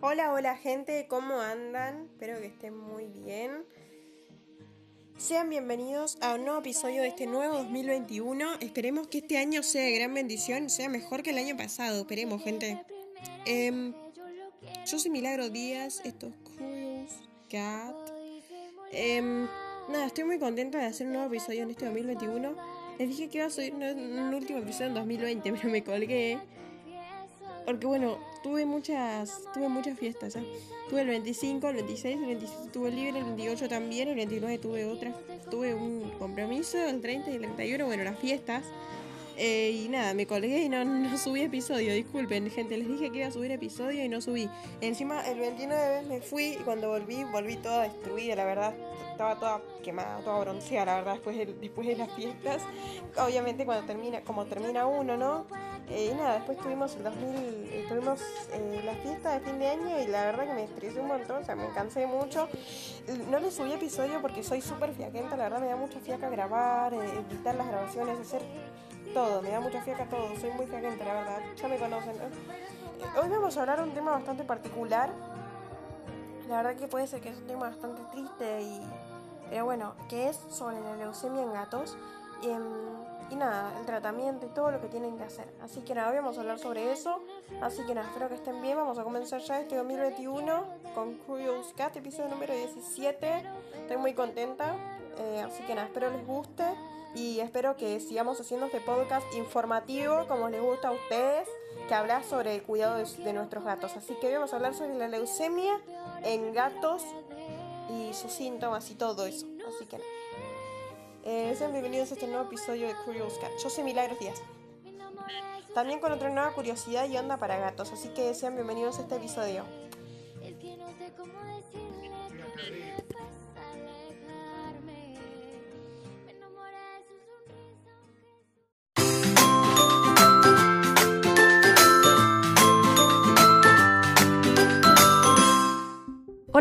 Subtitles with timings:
[0.00, 2.04] Hola, hola gente, ¿cómo andan?
[2.12, 3.64] Espero que estén muy bien.
[5.16, 8.60] Sean bienvenidos a un nuevo episodio de este nuevo 2021.
[8.60, 12.02] Esperemos que este año sea de gran bendición, sea mejor que el año pasado.
[12.02, 12.80] Esperemos, gente.
[13.44, 13.92] Em,
[14.86, 16.28] yo soy Milagro Díaz, esto
[16.60, 17.14] es
[17.50, 17.96] Cat.
[18.92, 19.48] Em,
[19.88, 22.54] nada, estoy muy contenta de hacer un nuevo episodio en este 2021.
[23.00, 26.38] Les dije que iba a subir un último episodio en 2020, pero me colgué.
[27.66, 30.36] Porque bueno, tuve muchas tuve muchas fiestas.
[30.36, 30.44] ¿eh?
[30.88, 34.86] Tuve el 25, el 26, el 27 tuve libre, el 28 también, el 29 tuve
[34.86, 35.12] otra.
[35.50, 38.64] Tuve un compromiso, el 30 y el 31, bueno, las fiestas.
[39.40, 41.94] Eh, y nada, me colgué y no, no subí episodio.
[41.94, 44.50] Disculpen, gente, les dije que iba a subir episodio y no subí.
[44.80, 48.74] Encima, el 29 me fui y cuando volví, volví toda destruida, la verdad.
[49.12, 52.62] Estaba toda quemada, toda bronceada, la verdad, después de, después de las fiestas.
[53.16, 55.46] Obviamente, cuando termina, como termina uno, ¿no?
[55.90, 58.20] Eh, y nada, después tuvimos el 2000, eh, tuvimos
[58.52, 61.42] eh, la fiesta de fin de año y la verdad que me estresé un montón,
[61.42, 62.48] o sea, me cansé mucho.
[63.30, 66.92] No le subí episodio porque soy súper fiaquenta, la verdad me da mucha fiaca grabar,
[66.92, 68.42] editar las grabaciones, hacer
[69.14, 72.16] todo, me da mucha fiaca todo, soy muy fiaquenta, la verdad, ya me conocen.
[73.22, 75.10] Hoy vamos a hablar de un tema bastante particular,
[76.48, 78.80] la verdad que puede ser que es un tema bastante triste y...
[79.50, 81.96] Pero bueno, que es sobre la leucemia en gatos.
[82.42, 82.48] Y,
[83.30, 85.46] y nada, el tratamiento y todo lo que tienen que hacer.
[85.62, 87.22] Así que nada, hoy vamos a hablar sobre eso.
[87.60, 88.76] Así que nada, espero que estén bien.
[88.76, 93.42] Vamos a comenzar ya este 2021 con Curious Cat, episodio número 17.
[93.80, 94.74] Estoy muy contenta.
[95.18, 96.64] Eh, así que nada, espero les guste.
[97.14, 101.48] Y espero que sigamos haciendo este podcast informativo como les gusta a ustedes,
[101.88, 103.96] que habla sobre el cuidado de, de nuestros gatos.
[103.96, 105.80] Así que hoy vamos a hablar sobre la leucemia
[106.22, 107.02] en gatos
[107.90, 109.46] y sus síntomas y todo eso.
[109.66, 110.27] Así que nada.
[111.30, 113.50] Eh, sean bienvenidos a este nuevo episodio de Curious Cat.
[113.62, 114.40] Yo soy Milagros Díaz.
[115.74, 119.16] También con otra nueva curiosidad y onda para gatos, así que sean bienvenidos a este
[119.16, 119.62] episodio.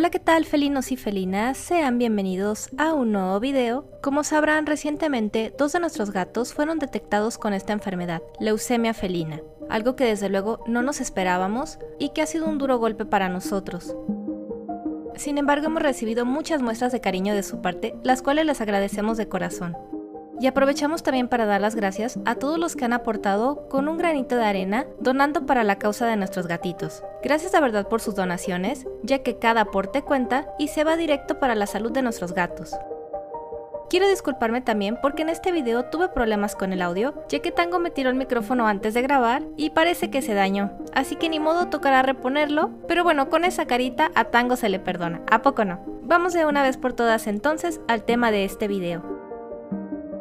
[0.07, 1.57] Hola, ¿qué tal felinos y felinas?
[1.57, 3.91] Sean bienvenidos a un nuevo video.
[4.01, 9.97] Como sabrán, recientemente dos de nuestros gatos fueron detectados con esta enfermedad, leucemia felina, algo
[9.97, 13.97] que desde luego no nos esperábamos y que ha sido un duro golpe para nosotros.
[15.17, 19.17] Sin embargo, hemos recibido muchas muestras de cariño de su parte, las cuales les agradecemos
[19.17, 19.75] de corazón.
[20.39, 23.97] Y aprovechamos también para dar las gracias a todos los que han aportado con un
[23.97, 27.03] granito de arena donando para la causa de nuestros gatitos.
[27.23, 31.39] Gracias a verdad por sus donaciones, ya que cada aporte cuenta y se va directo
[31.39, 32.75] para la salud de nuestros gatos.
[33.89, 37.79] Quiero disculparme también porque en este video tuve problemas con el audio, ya que Tango
[37.79, 41.39] me tiró el micrófono antes de grabar y parece que se dañó, así que ni
[41.39, 45.63] modo tocará reponerlo, pero bueno, con esa carita a Tango se le perdona, ¿a poco
[45.63, 45.79] no?
[46.03, 49.26] Vamos de una vez por todas entonces al tema de este video.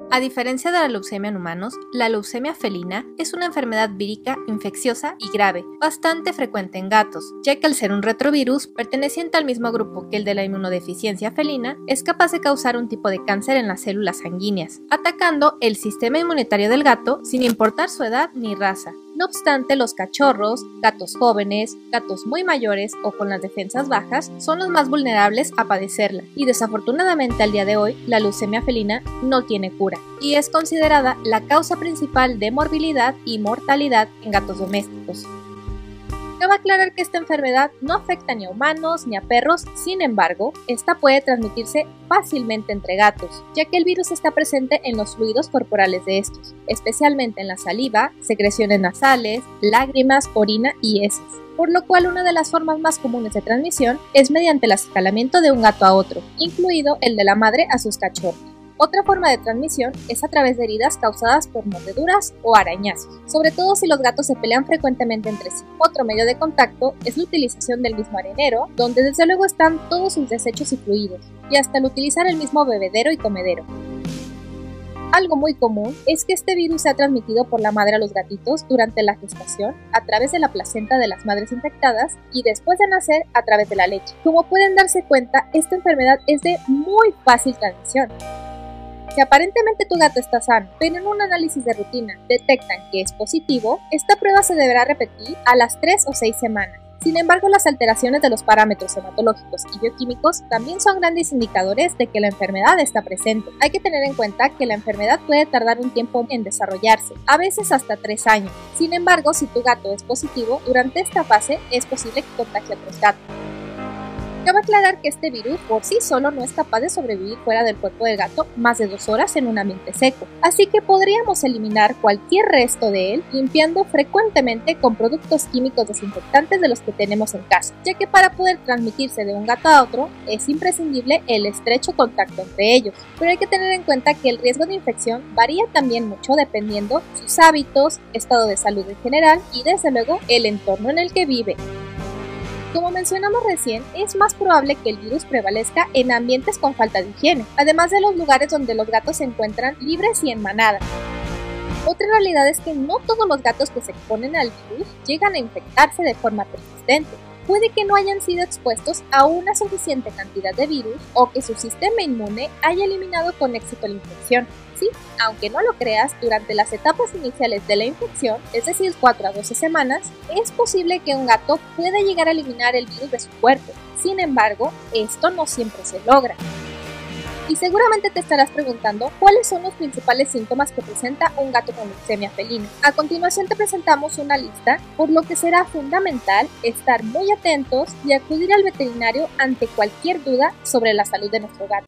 [0.08, 5.16] A diferencia de la leucemia en humanos, la leucemia felina es una enfermedad vírica infecciosa
[5.18, 9.72] y grave, bastante frecuente en gatos, ya que al ser un retrovirus perteneciente al mismo
[9.72, 13.56] grupo que el de la inmunodeficiencia felina, es capaz de causar un tipo de cáncer
[13.56, 18.54] en las células sanguíneas, atacando el sistema inmunitario del gato sin importar su edad ni
[18.54, 18.92] raza.
[19.16, 24.58] No obstante, los cachorros, gatos jóvenes, gatos muy mayores o con las defensas bajas son
[24.58, 29.46] los más vulnerables a padecerla, y desafortunadamente al día de hoy la leucemia felina no
[29.46, 35.24] tiene cura, y es considerada la causa principal de morbilidad y mortalidad en gatos domésticos.
[36.38, 40.52] Cabe aclarar que esta enfermedad no afecta ni a humanos ni a perros, sin embargo,
[40.66, 45.48] esta puede transmitirse fácilmente entre gatos, ya que el virus está presente en los fluidos
[45.48, 51.22] corporales de estos, especialmente en la saliva, secreciones nasales, lágrimas, orina y heces
[51.56, 55.40] por lo cual una de las formas más comunes de transmisión es mediante el escalamiento
[55.40, 58.55] de un gato a otro, incluido el de la madre a sus cachorros.
[58.78, 63.50] Otra forma de transmisión es a través de heridas causadas por mordeduras o arañazos, sobre
[63.50, 65.64] todo si los gatos se pelean frecuentemente entre sí.
[65.78, 70.12] Otro medio de contacto es la utilización del mismo arenero, donde desde luego están todos
[70.12, 73.64] sus desechos y fluidos, y hasta el utilizar el mismo bebedero y comedero.
[75.12, 78.68] Algo muy común es que este virus sea transmitido por la madre a los gatitos
[78.68, 82.88] durante la gestación a través de la placenta de las madres infectadas y después de
[82.88, 84.14] nacer a través de la leche.
[84.22, 88.10] Como pueden darse cuenta, esta enfermedad es de muy fácil transmisión.
[89.16, 93.14] Si aparentemente tu gato está sano, pero en un análisis de rutina detectan que es
[93.14, 97.66] positivo, esta prueba se deberá repetir a las 3 o 6 semanas Sin embargo, las
[97.66, 102.78] alteraciones de los parámetros hematológicos y bioquímicos también son grandes indicadores de que la enfermedad
[102.78, 103.48] está presente.
[103.62, 107.38] Hay que tener en cuenta que la enfermedad puede tardar un tiempo en desarrollarse, a
[107.38, 108.52] veces hasta 3 años.
[108.76, 112.76] Sin embargo, si tu gato es positivo, durante esta fase es posible que contagie a
[112.76, 113.55] otros gatos.
[114.46, 117.74] Cabe aclarar que este virus por sí solo no es capaz de sobrevivir fuera del
[117.74, 121.96] cuerpo del gato más de dos horas en un ambiente seco, así que podríamos eliminar
[121.96, 127.42] cualquier resto de él limpiando frecuentemente con productos químicos desinfectantes de los que tenemos en
[127.42, 131.90] casa, ya que para poder transmitirse de un gato a otro es imprescindible el estrecho
[131.96, 132.94] contacto entre ellos.
[133.18, 137.02] Pero hay que tener en cuenta que el riesgo de infección varía también mucho dependiendo
[137.20, 141.26] sus hábitos, estado de salud en general y desde luego el entorno en el que
[141.26, 141.56] vive.
[142.76, 147.08] Como mencionamos recién, es más probable que el virus prevalezca en ambientes con falta de
[147.08, 150.78] higiene, además de los lugares donde los gatos se encuentran libres y en manada.
[151.86, 155.38] Otra realidad es que no todos los gatos que se exponen al virus llegan a
[155.38, 157.08] infectarse de forma persistente.
[157.46, 161.54] Puede que no hayan sido expuestos a una suficiente cantidad de virus o que su
[161.54, 164.46] sistema inmune haya eliminado con éxito la infección.
[164.78, 164.88] Sí,
[165.24, 169.32] aunque no lo creas, durante las etapas iniciales de la infección, es decir, 4 a
[169.32, 173.30] 12 semanas, es posible que un gato pueda llegar a eliminar el virus de su
[173.40, 173.72] cuerpo.
[174.02, 176.36] Sin embargo, esto no siempre se logra.
[177.48, 181.88] Y seguramente te estarás preguntando cuáles son los principales síntomas que presenta un gato con
[181.88, 182.68] leucemia felina.
[182.82, 188.14] A continuación te presentamos una lista, por lo que será fundamental estar muy atentos y
[188.14, 191.86] acudir al veterinario ante cualquier duda sobre la salud de nuestro gato.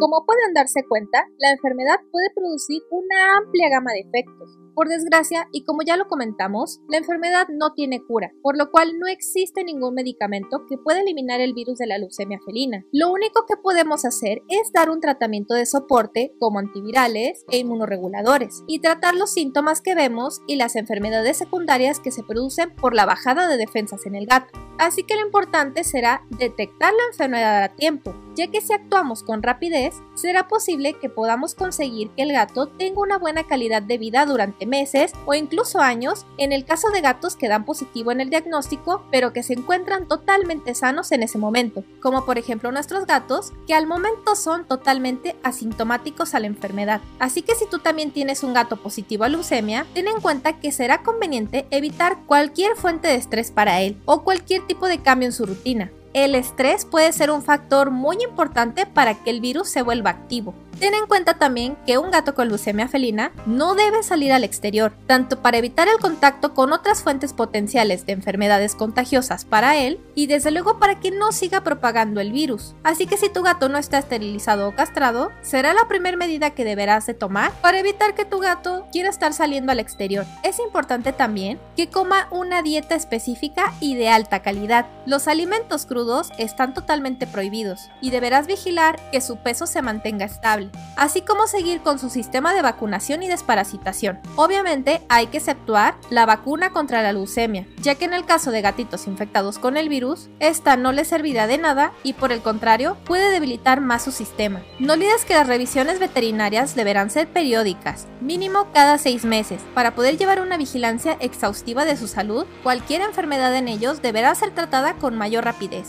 [0.00, 5.48] Como pueden darse cuenta, la enfermedad puede producir una amplia gama de efectos, por desgracia,
[5.52, 9.64] y como ya lo comentamos, la enfermedad no tiene cura, por lo cual no existe
[9.64, 12.84] ningún medicamento que pueda eliminar el virus de la leucemia felina.
[12.92, 18.64] Lo único que podemos hacer es dar un tratamiento de soporte como antivirales e inmunoreguladores
[18.66, 23.06] y tratar los síntomas que vemos y las enfermedades secundarias que se producen por la
[23.06, 24.58] bajada de defensas en el gato.
[24.78, 29.42] Así que lo importante será detectar la enfermedad a tiempo, ya que si actuamos con
[29.42, 34.26] rapidez, será posible que podamos conseguir que el gato tenga una buena calidad de vida
[34.26, 38.30] durante meses o incluso años en el caso de gatos que dan positivo en el
[38.30, 43.52] diagnóstico, pero que se encuentran totalmente sanos en ese momento, como por ejemplo nuestros gatos,
[43.66, 47.00] que al momento son totalmente asintomáticos a la enfermedad.
[47.18, 50.72] Así que si tú también tienes un gato positivo a leucemia, ten en cuenta que
[50.72, 55.32] será conveniente evitar cualquier fuente de estrés para él o cualquier tipo de cambio en
[55.32, 55.90] su rutina.
[56.14, 60.54] El estrés puede ser un factor muy importante para que el virus se vuelva activo.
[60.82, 64.92] Ten en cuenta también que un gato con leucemia felina no debe salir al exterior,
[65.06, 70.26] tanto para evitar el contacto con otras fuentes potenciales de enfermedades contagiosas para él y
[70.26, 72.74] desde luego para que no siga propagando el virus.
[72.82, 76.64] Así que si tu gato no está esterilizado o castrado, será la primera medida que
[76.64, 80.26] deberás de tomar para evitar que tu gato quiera estar saliendo al exterior.
[80.42, 84.86] Es importante también que coma una dieta específica y de alta calidad.
[85.06, 90.71] Los alimentos crudos están totalmente prohibidos y deberás vigilar que su peso se mantenga estable
[90.96, 94.20] así como seguir con su sistema de vacunación y desparasitación.
[94.36, 98.62] Obviamente hay que exceptuar la vacuna contra la leucemia, ya que en el caso de
[98.62, 102.96] gatitos infectados con el virus, esta no les servirá de nada y por el contrario
[103.04, 104.62] puede debilitar más su sistema.
[104.78, 110.16] No olvides que las revisiones veterinarias deberán ser periódicas, mínimo cada seis meses, para poder
[110.16, 112.46] llevar una vigilancia exhaustiva de su salud.
[112.62, 115.88] Cualquier enfermedad en ellos deberá ser tratada con mayor rapidez.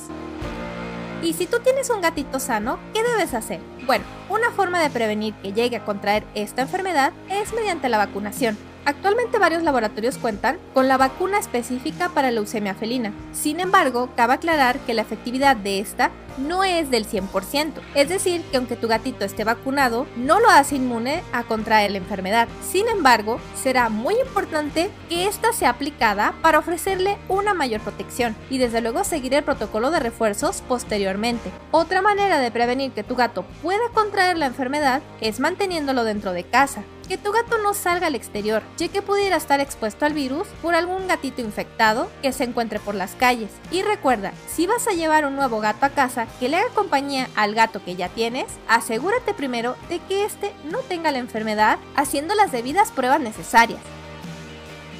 [1.23, 3.61] Y si tú tienes un gatito sano, ¿qué debes hacer?
[3.85, 8.57] Bueno, una forma de prevenir que llegue a contraer esta enfermedad es mediante la vacunación.
[8.85, 13.13] Actualmente varios laboratorios cuentan con la vacuna específica para leucemia felina.
[13.31, 17.73] Sin embargo, cabe aclarar que la efectividad de esta no es del 100%.
[17.95, 21.99] Es decir, que aunque tu gatito esté vacunado, no lo hace inmune a contraer la
[21.99, 22.47] enfermedad.
[22.67, 28.57] Sin embargo, será muy importante que esta sea aplicada para ofrecerle una mayor protección y
[28.57, 31.51] desde luego seguir el protocolo de refuerzos posteriormente.
[31.71, 36.43] Otra manera de prevenir que tu gato pueda contraer la enfermedad es manteniéndolo dentro de
[36.43, 40.47] casa que tu gato no salga al exterior, ya que pudiera estar expuesto al virus
[40.61, 43.51] por algún gatito infectado que se encuentre por las calles.
[43.71, 47.29] Y recuerda, si vas a llevar un nuevo gato a casa que le haga compañía
[47.35, 52.35] al gato que ya tienes, asegúrate primero de que éste no tenga la enfermedad haciendo
[52.35, 53.81] las debidas pruebas necesarias.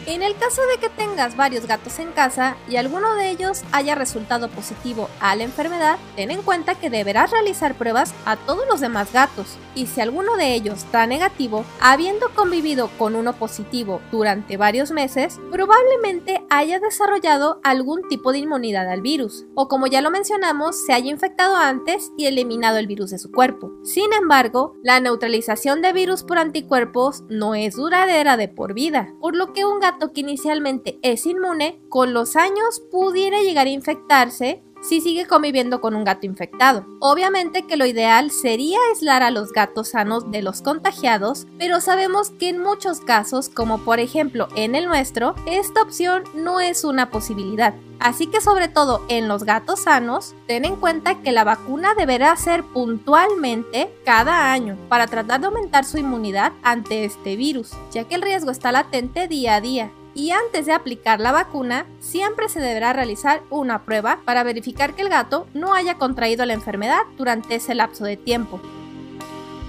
[0.06, 3.96] En el caso de que tengas varios gatos en casa y alguno de ellos haya
[3.96, 8.82] resultado positivo a la enfermedad, ten en cuenta que deberás realizar pruebas a todos los
[8.82, 9.58] demás gatos.
[9.76, 15.40] Y si alguno de ellos está negativo, habiendo convivido con uno positivo durante varios meses,
[15.52, 20.92] probablemente haya desarrollado algún tipo de inmunidad al virus, o como ya lo mencionamos, se
[20.92, 23.72] haya infectado antes y eliminado el virus de su cuerpo.
[23.84, 29.36] Sin embargo, la neutralización de virus por anticuerpos no es duradera de por vida, por
[29.36, 34.62] lo que un gato que inicialmente es inmune, con los años pudiera llegar a infectarse
[34.84, 36.86] si sigue conviviendo con un gato infectado.
[37.00, 42.32] Obviamente que lo ideal sería aislar a los gatos sanos de los contagiados, pero sabemos
[42.32, 47.10] que en muchos casos, como por ejemplo en el nuestro, esta opción no es una
[47.10, 47.74] posibilidad.
[48.00, 52.36] Así que sobre todo en los gatos sanos, ten en cuenta que la vacuna deberá
[52.36, 58.16] ser puntualmente cada año para tratar de aumentar su inmunidad ante este virus, ya que
[58.16, 62.60] el riesgo está latente día a día y antes de aplicar la vacuna siempre se
[62.60, 67.56] deberá realizar una prueba para verificar que el gato no haya contraído la enfermedad durante
[67.56, 68.62] ese lapso de tiempo.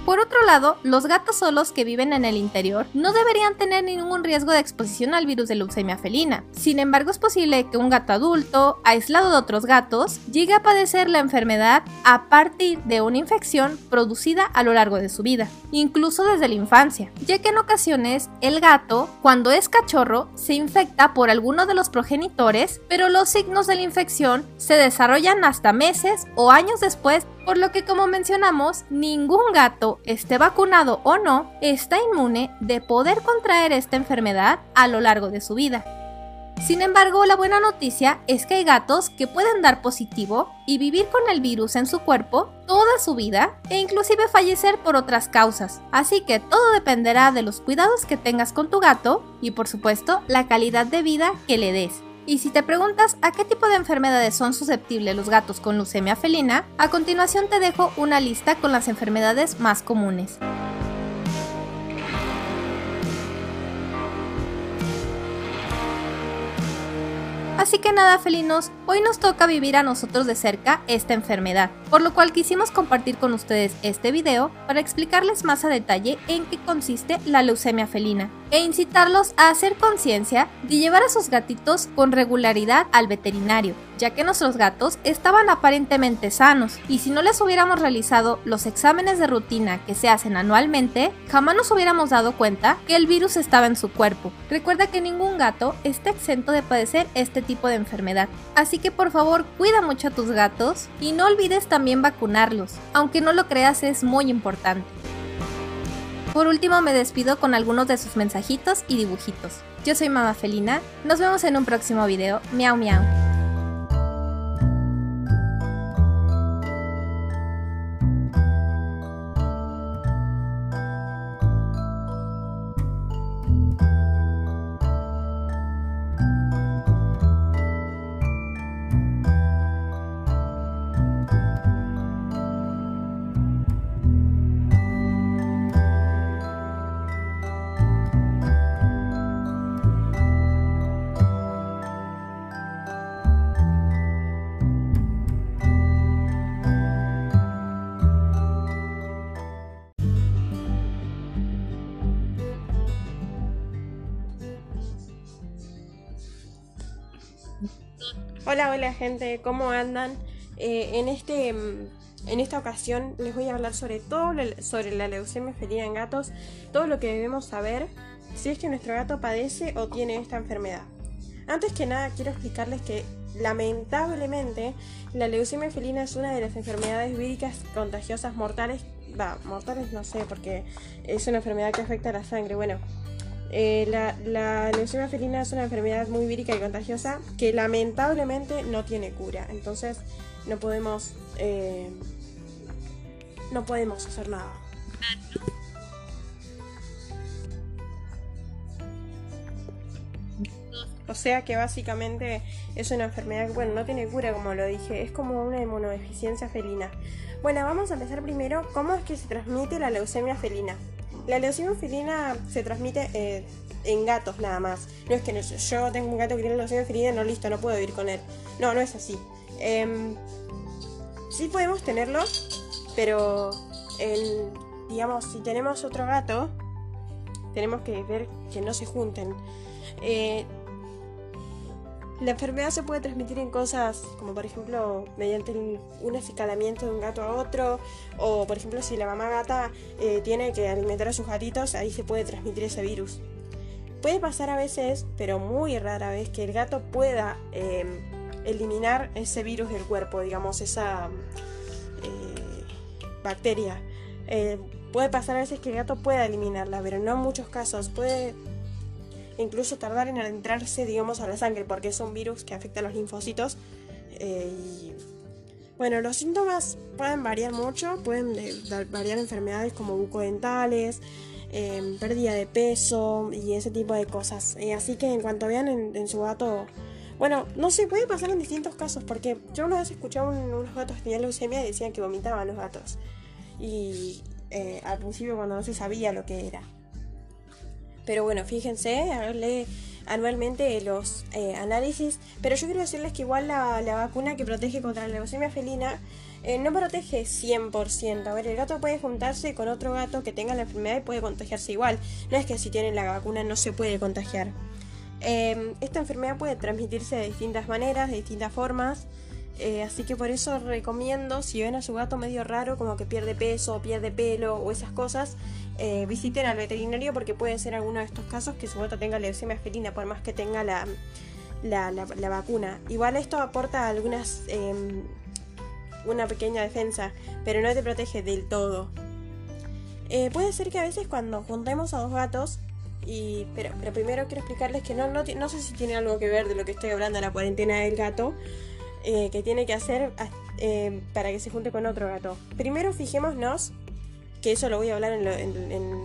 [0.05, 4.23] Por otro lado, los gatos solos que viven en el interior no deberían tener ningún
[4.23, 6.43] riesgo de exposición al virus de leucemia felina.
[6.51, 11.09] Sin embargo, es posible que un gato adulto, aislado de otros gatos, llegue a padecer
[11.09, 16.23] la enfermedad a partir de una infección producida a lo largo de su vida, incluso
[16.23, 21.31] desde la infancia, ya que en ocasiones el gato, cuando es cachorro, se infecta por
[21.31, 26.51] alguno de los progenitores, pero los signos de la infección se desarrollan hasta meses o
[26.51, 32.51] años después por lo que como mencionamos, ningún gato, esté vacunado o no, está inmune
[32.59, 35.85] de poder contraer esta enfermedad a lo largo de su vida.
[36.65, 41.05] Sin embargo, la buena noticia es que hay gatos que pueden dar positivo y vivir
[41.07, 45.81] con el virus en su cuerpo toda su vida e inclusive fallecer por otras causas.
[45.91, 50.21] Así que todo dependerá de los cuidados que tengas con tu gato y por supuesto
[50.27, 52.04] la calidad de vida que le des.
[52.27, 56.15] Y si te preguntas a qué tipo de enfermedades son susceptibles los gatos con leucemia
[56.15, 60.39] felina, a continuación te dejo una lista con las enfermedades más comunes.
[67.57, 72.01] Así que nada, felinos, hoy nos toca vivir a nosotros de cerca esta enfermedad, por
[72.01, 76.57] lo cual quisimos compartir con ustedes este video para explicarles más a detalle en qué
[76.57, 82.11] consiste la leucemia felina e incitarlos a hacer conciencia de llevar a sus gatitos con
[82.11, 87.79] regularidad al veterinario, ya que nuestros gatos estaban aparentemente sanos y si no les hubiéramos
[87.79, 92.95] realizado los exámenes de rutina que se hacen anualmente, jamás nos hubiéramos dado cuenta que
[92.95, 94.31] el virus estaba en su cuerpo.
[94.49, 99.11] Recuerda que ningún gato está exento de padecer este tipo de enfermedad, así que por
[99.11, 103.83] favor cuida mucho a tus gatos y no olvides también vacunarlos, aunque no lo creas
[103.83, 104.87] es muy importante.
[106.33, 109.61] Por último me despido con algunos de sus mensajitos y dibujitos.
[109.85, 112.41] Yo soy Mama Felina, nos vemos en un próximo video.
[112.51, 113.34] Miau miau.
[158.47, 160.11] Hola, hola gente, ¿cómo andan?
[160.57, 161.87] Eh, en, este, mm,
[162.27, 166.31] en esta ocasión les voy a hablar sobre todo sobre la leucemia felina en gatos,
[166.71, 167.87] todo lo que debemos saber
[168.35, 170.83] si es que nuestro gato padece o tiene esta enfermedad.
[171.47, 174.75] Antes que nada quiero explicarles que lamentablemente
[175.15, 178.81] la leucemia felina es una de las enfermedades víricas contagiosas mortales,
[179.19, 180.63] va, mortales no sé porque
[181.03, 182.77] es una enfermedad que afecta a la sangre, bueno,
[183.51, 183.85] eh,
[184.25, 189.47] la, leucemia felina es una enfermedad muy vírica y contagiosa que lamentablemente no tiene cura.
[189.49, 189.97] Entonces
[190.47, 191.89] no podemos eh,
[193.51, 194.51] no podemos hacer nada.
[201.07, 202.41] O sea que básicamente
[202.75, 206.49] es una enfermedad que, bueno, no tiene cura, como lo dije, es como una inmunodeficiencia
[206.49, 206.89] felina.
[207.43, 210.75] Bueno, vamos a empezar primero cómo es que se transmite la leucemia felina.
[211.27, 211.39] La
[211.75, 213.43] felina se transmite eh,
[213.83, 214.87] en gatos nada más.
[215.09, 217.93] No es que yo tengo un gato que tiene felina, no listo, no puedo vivir
[217.93, 218.19] con él.
[218.59, 219.17] No, no es así.
[219.59, 220.15] Em,
[221.31, 222.19] sí podemos tenerlo,
[222.95, 223.51] pero
[224.89, 226.49] digamos, si tenemos otro gato,
[227.53, 229.33] tenemos que ver que no se junten.
[230.01, 230.45] Eh,
[232.21, 237.01] la enfermedad se puede transmitir en cosas como por ejemplo mediante un acicalamiento de un
[237.01, 237.79] gato a otro
[238.17, 241.91] o por ejemplo si la mamá gata eh, tiene que alimentar a sus gatitos ahí
[241.91, 243.19] se puede transmitir ese virus.
[244.01, 247.87] Puede pasar a veces, pero muy rara vez, que el gato pueda em,
[248.45, 251.09] eliminar ese virus del cuerpo, digamos, esa
[252.03, 252.63] eh,
[253.23, 253.81] bacteria.
[254.27, 254.59] Eh,
[254.93, 257.89] puede pasar a veces que el gato pueda eliminarla, pero no en muchos casos.
[257.89, 258.35] Puede
[259.37, 262.83] incluso tardar en adentrarse, digamos, a la sangre, porque es un virus que afecta a
[262.83, 263.57] los linfocitos.
[264.19, 264.93] Eh, y
[265.77, 268.33] bueno, los síntomas pueden variar mucho, pueden
[268.91, 271.01] variar enfermedades como bucodentales,
[271.51, 274.55] eh, pérdida de peso y ese tipo de cosas.
[274.57, 276.65] Eh, así que en cuanto vean en, su gato,
[277.19, 280.95] bueno, no sé, puede pasar en distintos casos, porque yo una vez escuchaba unos gatos
[280.97, 282.97] que tenían leucemia y decían que vomitaban los gatos.
[283.59, 284.21] Y
[284.85, 286.61] al principio cuando no se sabía lo que era.
[288.05, 289.65] Pero bueno, fíjense, hacerle
[290.05, 292.19] anualmente los eh, análisis.
[292.41, 295.99] Pero yo quiero decirles que igual la, vacuna que protege contra la leucemia felina
[296.43, 298.27] eh, no protege 100%.
[298.27, 301.21] A ver, el gato puede juntarse con otro gato que tenga la enfermedad y puede
[301.21, 301.99] contagiarse igual.
[302.31, 304.49] No es que si tienen la vacuna no se puede contagiar.
[305.21, 309.07] Em, esta enfermedad puede transmitirse de distintas maneras, de distintas formas.
[309.57, 313.05] Eh, así que por eso recomiendo, si ven a su gato medio raro, como que
[313.05, 315.37] pierde peso, pierde pelo o esas cosas,
[315.77, 319.17] eh, visiten al veterinario porque puede ser alguno de estos casos que su gato tenga
[319.17, 320.85] leucemia felina, por más que tenga la,
[321.63, 322.79] la, vacuna.
[322.89, 325.03] Igual esto aporta algunas, em,
[326.05, 327.13] una pequeña defensa,
[327.45, 328.89] pero no te protege del todo.
[330.09, 332.59] Eh, puede ser que a veces cuando juntemos a dos gatos,
[333.05, 336.27] y, pero, pero primero quiero explicarles que no, no, no sé si tiene algo que
[336.27, 338.33] ver de lo que estoy hablando, la cuarentena del gato,
[339.07, 340.11] eh, que tiene que hacer
[340.57, 342.37] eh, para que se junte con otro gato.
[342.57, 343.71] Primero fijémonos,
[344.41, 345.27] que eso lo voy a hablar en,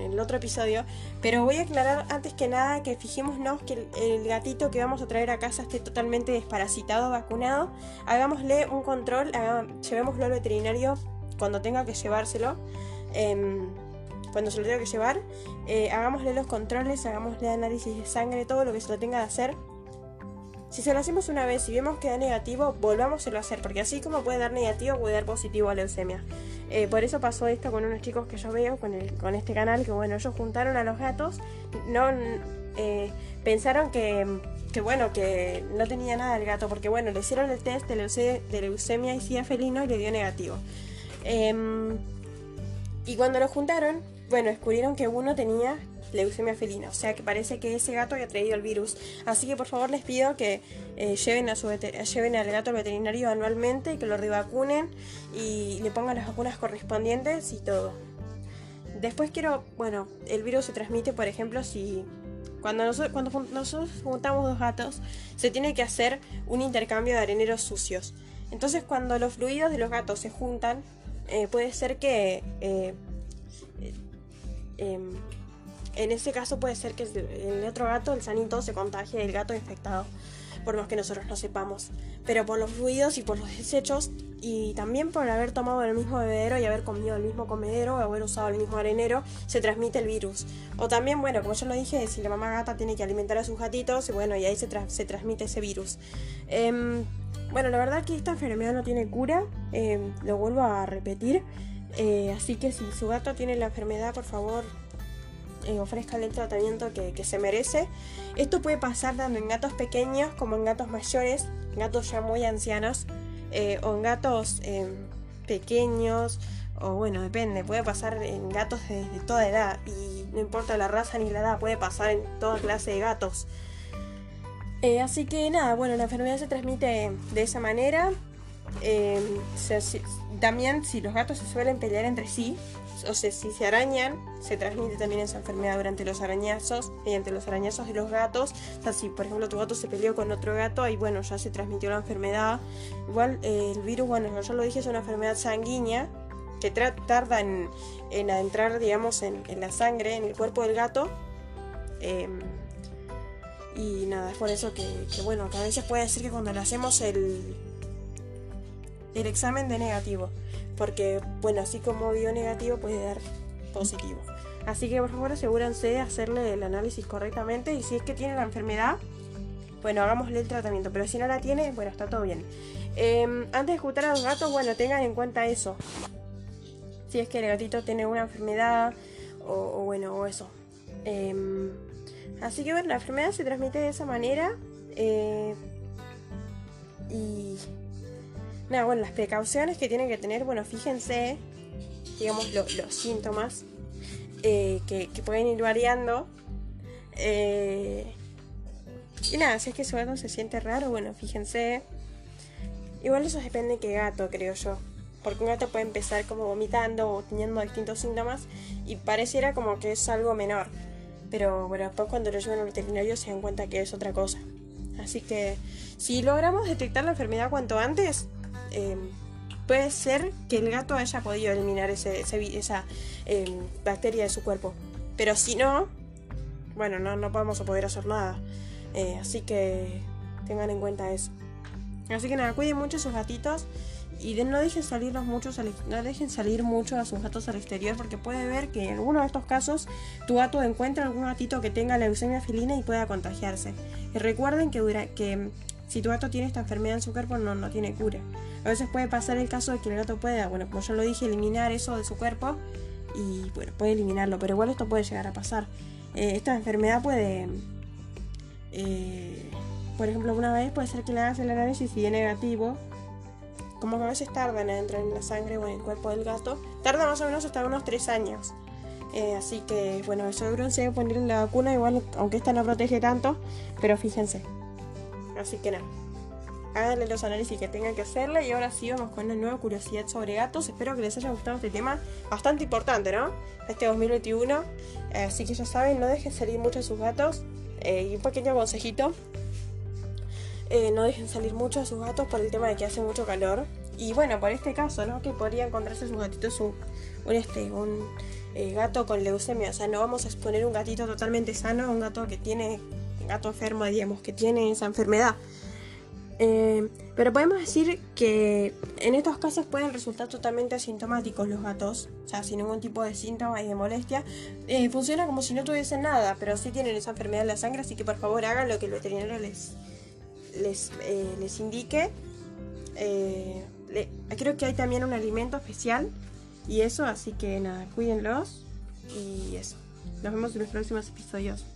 [0.02, 0.84] el otro episodio,
[1.22, 5.08] pero voy a aclarar antes que nada que fijémonos que el, gatito que vamos a
[5.08, 7.70] traer a casa esté totalmente desparasitado, vacunado.
[8.04, 9.32] Hagámosle un control,
[9.80, 10.94] llevémoslo al veterinario
[11.38, 12.56] cuando tenga que llevárselo.
[13.14, 13.68] Em,
[14.32, 15.22] cuando se lo tenga que llevar,
[15.66, 19.24] eh, hagámosle los controles, hagámosle análisis de sangre, todo lo que se lo tenga que
[19.24, 19.56] hacer
[20.70, 23.80] si se lo hacemos una vez y vemos que da negativo, volvamos a hacer, porque
[23.80, 26.22] así como puede dar negativo, puede dar positivo a leucemia.
[26.70, 29.52] Eh, por eso pasó esto con unos chicos que yo veo con, el, con este
[29.52, 31.40] canal, que bueno, ellos juntaron a los gatos,
[31.88, 32.08] no
[32.76, 33.10] eh,
[33.42, 34.24] pensaron que,
[34.72, 38.40] que, bueno, que no tenía nada el gato, porque bueno, le hicieron el test de,
[38.50, 40.56] de leucemia y sida felino y le dio negativo.
[41.24, 41.98] Em,
[43.06, 45.76] y cuando lo juntaron, bueno, descubrieron que uno tenía
[46.12, 46.88] leucemia felina.
[46.88, 48.96] O sea que parece que ese gato había traído el virus.
[49.26, 50.60] Así que por favor les pido que
[50.96, 54.90] eh, lleven, a su lleven al gato al veterinario anualmente y que lo revacunen
[55.34, 57.92] y le pongan las vacunas correspondientes y todo.
[59.00, 62.04] Después quiero, bueno, el virus se transmite, por ejemplo, si
[62.60, 65.00] cuando nosotros, cuando nosotros juntamos dos gatos,
[65.36, 68.14] se tiene que hacer un intercambio de areneros sucios.
[68.50, 70.82] Entonces cuando los fluidos de los gatos se juntan,
[71.28, 72.94] eh, puede ser que eh,
[74.78, 75.12] em,
[75.96, 79.54] en ese caso puede ser que el otro gato, el sanito, se contagie del gato
[79.54, 80.06] infectado,
[80.64, 81.90] por más que nosotros no sepamos.
[82.26, 86.18] Pero por los ruidos y por los desechos, y también por haber tomado el mismo
[86.18, 89.98] bebedero y haber comido el mismo comedero o haber usado el mismo arenero, se transmite
[89.98, 90.46] el virus.
[90.78, 93.44] O también, bueno, como yo lo dije, si la mamá gata tiene que alimentar a
[93.44, 95.98] sus gatitos, y bueno, y ahí se, se transmite ese virus.
[96.48, 97.04] Em,
[97.52, 101.42] bueno, la verdad que esta enfermedad no tiene cura, em, lo vuelvo a repetir.
[101.96, 104.64] Eh, así que si su gato tiene la enfermedad, por favor,
[105.66, 107.88] eh, ofrezcan el tratamiento que, se merece.
[108.36, 111.46] Esto puede pasar tanto en gatos pequeños como en gatos mayores,
[111.76, 113.06] gatos ya muy ancianos,
[113.52, 114.94] eh, o en gatos em,
[115.46, 116.40] pequeños,
[116.80, 121.18] o bueno, depende, puede pasar en gatos de, toda edad, y no importa la raza
[121.18, 123.46] ni la edad, puede pasar en toda clase de gatos.
[124.82, 128.12] Eh, así que nada, bueno, la enfermedad se transmite de esa manera.
[128.82, 129.22] Em,
[130.40, 132.56] también si los gatos se suelen pelear entre sí,
[133.08, 137.46] o sea, si se arañan, se transmite también esa enfermedad durante los arañazos, mediante los
[137.48, 138.52] arañazos de los gatos.
[138.78, 141.38] O sea, si por ejemplo tu gato se peleó con otro gato, ahí bueno, ya
[141.38, 142.60] se transmitió la enfermedad.
[143.08, 146.08] Igual eh, el virus, bueno, yo lo dije, es una enfermedad sanguínea
[146.60, 147.70] que tarda en,
[148.10, 151.08] en, adentrar, digamos, en, la sangre, en el cuerpo del gato.
[152.00, 152.40] Em,
[153.76, 156.60] y nada, es por eso que, bueno, que a veces puede ser que cuando le
[156.60, 157.56] hacemos el,
[159.14, 160.30] el examen de negativo
[160.80, 163.18] porque, bueno, así como dio negativo puede dar
[163.74, 164.18] positivo.
[164.64, 168.34] Así que por favor asegúrense de hacerle el análisis correctamente y si es que tiene
[168.34, 168.96] la enfermedad,
[169.82, 172.46] bueno, hagámosle el tratamiento, pero si no la tiene, bueno, está todo bien.
[172.96, 175.76] Em, antes de escuchar a los gatos, bueno, tengan en cuenta eso.
[177.10, 178.94] Si es que el gatito tiene una enfermedad
[179.46, 180.48] o, bueno, o eso.
[181.04, 181.72] Em,
[182.40, 184.56] Así que bueno, la enfermedad se transmite de esa manera.
[184.96, 185.54] Eh,
[187.10, 187.56] y
[188.70, 191.36] nada, bueno, las precauciones que tienen que tener, bueno, fíjense,
[192.18, 193.64] digamos, los síntomas
[194.42, 196.26] eh, que, pueden ir variando.
[197.16, 198.06] Eh,
[199.32, 201.82] y nada, si es que su gato se siente raro, bueno, fíjense.
[203.02, 204.78] Igual eso depende de qué gato, creo yo.
[205.22, 208.42] Porque un gato puede empezar como vomitando o teniendo distintos síntomas
[208.86, 210.68] y pareciera como que es algo menor.
[211.30, 214.38] Pero bueno, después cuando lo llevan al veterinario se dan cuenta que es otra cosa.
[215.02, 215.56] Así que
[215.98, 218.26] si logramos detectar la enfermedad cuanto antes,
[218.70, 218.96] eh,
[219.66, 222.84] puede ser que el gato haya podido eliminar ese, esa
[223.26, 224.74] em, bacteria de su cuerpo.
[225.16, 225.88] Pero si no,
[226.76, 228.38] bueno, no, no vamos a poder hacer nada.
[228.94, 230.00] Eh, así que
[230.46, 231.30] tengan en cuenta eso.
[232.08, 233.66] Así que nada, cuiden mucho a sus gatitos
[234.20, 238.18] y no dejen salirlos muchos no dejen salir mucho a sus gatos al exterior porque
[238.18, 239.88] puede ver que en alguno de estos casos
[240.26, 243.72] tu gato encuentra algún gatito que tenga leucemia felina y pueda contagiarse.
[244.14, 245.50] Y recuerden que, dura, que
[245.90, 248.20] si tu gato tiene esta enfermedad en su cuerpo no, no tiene cura.
[248.64, 251.02] A veces puede pasar el caso de que el gato pueda, bueno, como yo lo
[251.02, 252.56] dije, eliminar eso de su cuerpo
[253.16, 255.66] y bueno, puede eliminarlo, pero igual esto puede llegar a pasar.
[256.14, 257.48] Eh, esta enfermedad puede,
[258.70, 259.50] eh,
[259.98, 262.76] por ejemplo, una vez puede ser que le hagas el análisis y es negativo,
[263.80, 266.22] como que a veces tardan en entrar en la sangre o en el cuerpo del
[266.22, 268.54] gato, tarda más o menos hasta unos 3 años.
[269.12, 273.36] Eh, así que bueno, eso de ponerle la vacuna, igual, aunque esta no protege tanto,
[273.80, 274.40] pero fíjense.
[275.40, 275.84] Así que nada
[276.74, 278.46] háganle los análisis que tengan que hacerle.
[278.46, 280.68] Y ahora sí vamos con una nueva curiosidad sobre gatos.
[280.68, 281.98] Espero que les haya gustado este tema
[282.30, 283.30] bastante importante, ¿no?
[283.68, 284.62] Este 2021.
[285.14, 287.42] así que ya saben, no dejen salir mucho a sus gatos.
[287.80, 289.12] Eh, y un pequeño consejito.
[290.68, 293.26] Eh, no dejen salir mucho a sus gatos por el tema de que hace mucho
[293.26, 293.66] calor.
[293.98, 295.20] Y bueno, por este caso, ¿no?
[295.20, 296.74] Que podría encontrarse sus gatitos un,
[297.26, 298.08] un, este, un
[298.54, 299.70] eh, gato con leucemia.
[299.70, 302.80] O sea, no vamos a exponer un gatito totalmente sano un gato que tiene,
[303.30, 305.36] gato enfermo, digamos, que tiene esa enfermedad.
[306.42, 312.28] Eh, pero podemos decir que en estos casos pueden resultar totalmente asintomáticos los gatos, o
[312.28, 314.24] sea, sin ningún tipo de síntoma y de molestia.
[314.66, 317.82] Eh, funciona como si no tuviesen nada, pero sí tienen esa enfermedad en la sangre,
[317.82, 319.72] así que por favor hagan lo que el veterinario les,
[320.56, 322.10] les, eh, les indique.
[324.38, 326.08] creo que hay también un alimento especial
[326.66, 328.64] y eso, así que nada, cuídenlos
[329.14, 329.76] y eso.
[330.22, 331.66] Nos vemos en los próximos episodios.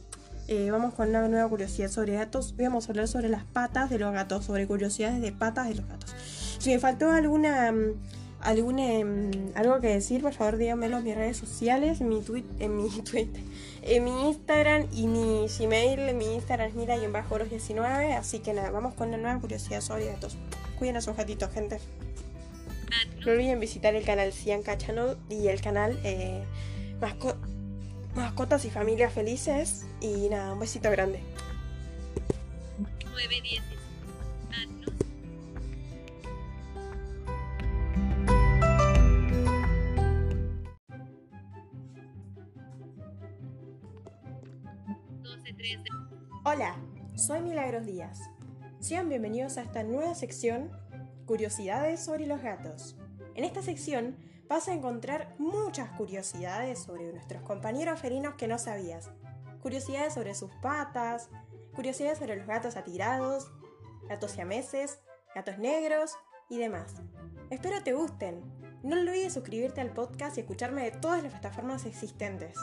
[0.46, 2.54] Eh, vamos con una nueva curiosidad sobre gatos.
[2.59, 5.76] Hoy vamos a hablar sobre las patas de los gatos, sobre curiosidades de patas de
[5.76, 6.14] los gatos.
[6.59, 7.94] Si me faltó alguna, mm,
[8.40, 12.44] alguna mm, algo que decir, por favor díganmelo en mis redes sociales, en mi tweet,
[12.59, 13.42] en mi Twitter,
[13.80, 16.14] en mi Instagram y mi Gmail.
[16.14, 18.12] Mi Instagram es mira y en bajo 19.
[18.12, 20.37] Así que nada, vamos con una nueva curiosidad sobre gatos.
[20.78, 21.78] Cuiden a sus gatitos, gente.
[23.24, 26.44] No olviden visitar el canal Cianca Channel y el canal eh,
[28.14, 29.87] mascotas y familias felices.
[30.00, 31.20] Y nada, un besito grande.
[33.11, 33.62] 9, 10.
[46.44, 46.77] Hola,
[47.16, 48.20] soy Milagros Díaz.
[48.79, 50.70] Sean bienvenidos a esta nueva sección,
[51.24, 52.96] Curiosidades sobre los gatos.
[53.35, 54.16] En esta sección
[54.48, 59.11] vas a encontrar muchas curiosidades sobre nuestros compañeros felinos que no sabías.
[59.62, 61.30] Curiosidades sobre sus patas,
[61.74, 63.50] curiosidades sobre los gatos atirados,
[64.09, 65.00] gatos siameses,
[65.35, 66.16] gatos negros
[66.48, 66.94] y demás.
[67.50, 68.42] Espero te gusten.
[68.83, 72.59] No olvides suscribirte al podcast y escucharme de todas las plataformas existentes.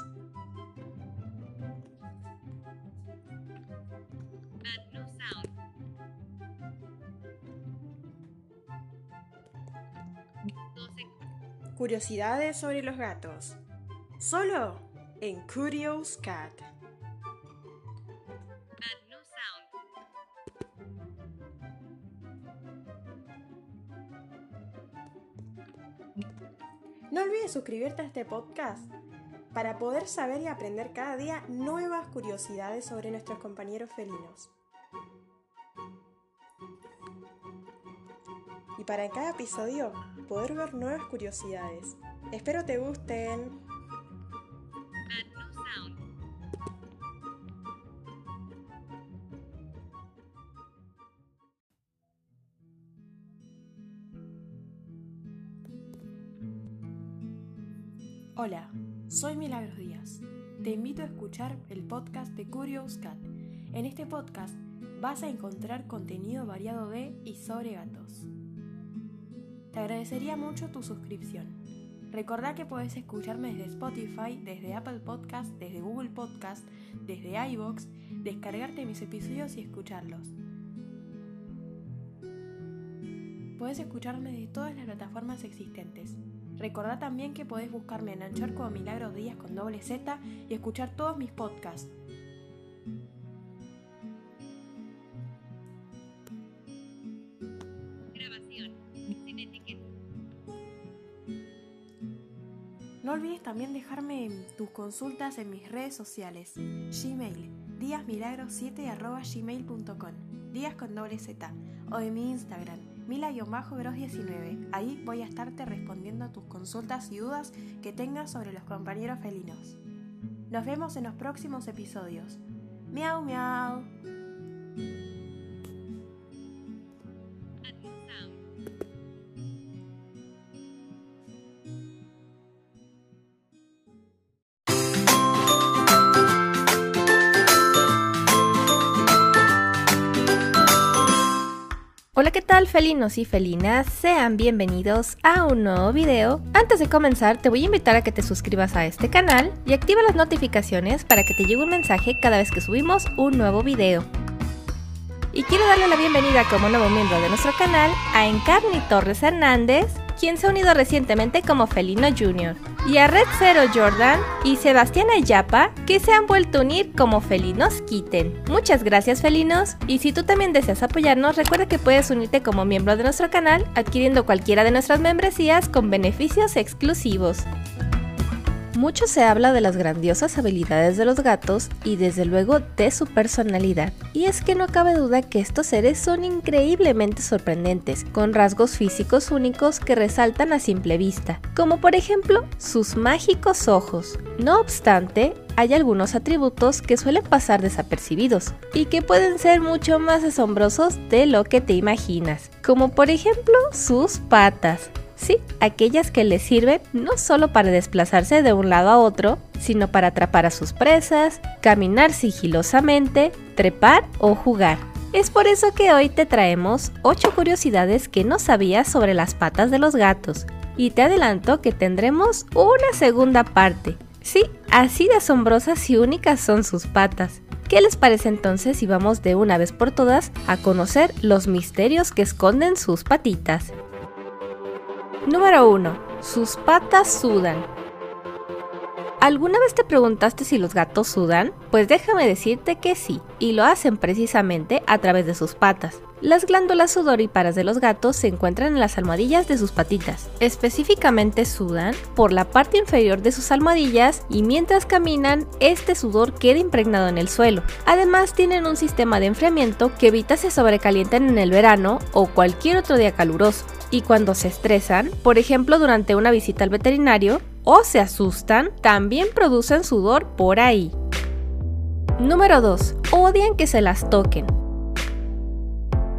[11.82, 13.56] Curiosidades sobre los gatos.
[14.20, 14.80] Solo
[15.20, 16.52] en Curious Cat.
[27.10, 28.84] No olvides suscribirte a este podcast
[29.52, 34.52] para poder saber y aprender cada día nuevas curiosidades sobre nuestros compañeros felinos.
[38.82, 39.94] y para cada episodio
[40.32, 41.98] poder ver nuevas curiosidades.
[42.32, 43.52] Espero te gusten.
[58.38, 58.72] Hola,
[59.10, 60.22] soy Milagros Díaz.
[60.64, 63.18] Te invito a escuchar el podcast de Curious Cat.
[63.74, 64.56] En este podcast
[65.02, 68.26] vas a encontrar contenido variado de y sobre gatos.
[69.72, 71.48] Te agradecería mucho tu suscripción.
[72.12, 76.68] Recordá que podés escucharme desde Spotify, desde Apple Podcast, desde Google Podcast,
[77.08, 80.28] desde iVoox, descargarte mis episodios y escucharlos.
[83.58, 86.18] Podés escucharme de todas las plataformas existentes.
[86.58, 90.90] Recordá también que podés buscarme en Anchor como Milagros Díaz con doble Z y escuchar
[90.98, 91.88] todos mis podcasts.
[103.04, 106.54] No olvides también dejarme tus consultas en mis redes sociales.
[106.56, 108.88] Gmail, díasmilagros7
[110.54, 111.52] días con doble Z,
[111.92, 114.70] o en mi Instagram, mila-bros19.
[114.72, 119.20] Ahí voy a estarte respondiendo a tus consultas y dudas que tengas sobre los compañeros
[119.20, 119.78] felinos.
[120.52, 122.38] Nos vemos en los próximos episodios.
[122.92, 123.84] Miau, miau.
[142.52, 143.88] Tal felinos y felinas?
[143.88, 146.42] Sean bienvenidos a un nuevo video.
[146.54, 149.72] Antes de comenzar, te voy a invitar a que te suscribas a este canal y
[149.72, 153.64] activa las notificaciones para que te llegue un mensaje cada vez que subimos un nuevo
[153.64, 154.04] video.
[155.32, 159.86] Y quiero darle la bienvenida como nuevo miembro de nuestro canal a Encarni Torres Hernández,
[160.22, 162.56] quien se ha unido recientemente como Felino Jr.,
[162.88, 167.22] y a Red Zero Jordan y Sebastián Ayapa, que se han vuelto a unir como
[167.22, 168.40] Felinos Kitten.
[168.48, 172.98] Muchas gracias Felinos, y si tú también deseas apoyarnos, recuerda que puedes unirte como miembro
[172.98, 177.40] de nuestro canal adquiriendo cualquiera de nuestras membresías con beneficios exclusivos.
[178.78, 183.06] Mucho se habla de las grandiosas habilidades de los gatos y desde luego de su
[183.06, 183.92] personalidad.
[184.14, 189.30] Y es que no cabe duda que estos seres son increíblemente sorprendentes, con rasgos físicos
[189.30, 194.18] únicos que resaltan a simple vista, como por ejemplo sus mágicos ojos.
[194.40, 200.24] No obstante, hay algunos atributos que suelen pasar desapercibidos y que pueden ser mucho más
[200.24, 204.90] asombrosos de lo que te imaginas, como por ejemplo sus patas.
[205.22, 209.88] Sí, aquellas que les sirven no solo para desplazarse de un lado a otro, sino
[209.92, 214.80] para atrapar a sus presas, caminar sigilosamente, trepar o jugar.
[215.14, 219.70] Es por eso que hoy te traemos 8 curiosidades que no sabías sobre las patas
[219.70, 220.48] de los gatos.
[220.76, 223.98] Y te adelanto que tendremos una segunda parte.
[224.24, 227.42] Sí, así de asombrosas y únicas son sus patas.
[227.70, 232.12] ¿Qué les parece entonces si vamos de una vez por todas a conocer los misterios
[232.12, 233.72] que esconden sus patitas?
[235.28, 235.98] Número 1.
[236.22, 237.64] Sus patas sudan.
[239.20, 241.54] ¿Alguna vez te preguntaste si los gatos sudan?
[241.70, 246.02] Pues déjame decirte que sí, y lo hacen precisamente a través de sus patas.
[246.22, 250.32] Las glándulas sudoríparas de los gatos se encuentran en las almohadillas de sus patitas.
[250.40, 256.58] Específicamente sudan por la parte inferior de sus almohadillas y mientras caminan, este sudor queda
[256.58, 257.62] impregnado en el suelo.
[257.86, 262.78] Además, tienen un sistema de enfriamiento que evita se sobrecalienten en el verano o cualquier
[262.78, 263.66] otro día caluroso.
[263.92, 269.28] Y cuando se estresan, por ejemplo durante una visita al veterinario, o se asustan, también
[269.36, 270.92] producen sudor por ahí.
[272.20, 272.96] Número 2.
[273.12, 274.46] Odian que se las toquen.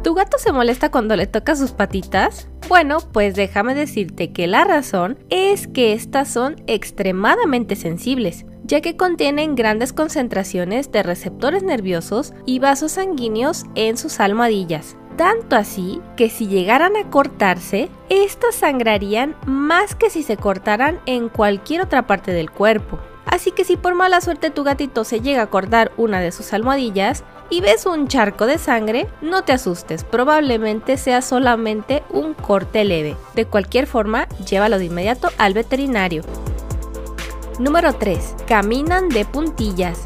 [0.03, 2.49] ¿Tu gato se molesta cuando le toca sus patitas?
[2.67, 8.97] Bueno, pues déjame decirte que la razón es que estas son extremadamente sensibles, ya que
[8.97, 14.97] contienen grandes concentraciones de receptores nerviosos y vasos sanguíneos en sus almohadillas.
[15.17, 21.29] Tanto así que si llegaran a cortarse, estas sangrarían más que si se cortaran en
[21.29, 22.99] cualquier otra parte del cuerpo.
[23.25, 26.53] Así que si por mala suerte tu gatito se llega a cortar una de sus
[26.53, 32.83] almohadillas y ves un charco de sangre, no te asustes, probablemente sea solamente un corte
[32.83, 33.15] leve.
[33.35, 36.23] De cualquier forma, llévalo de inmediato al veterinario.
[37.59, 38.35] Número 3.
[38.47, 40.01] Caminan de puntillas.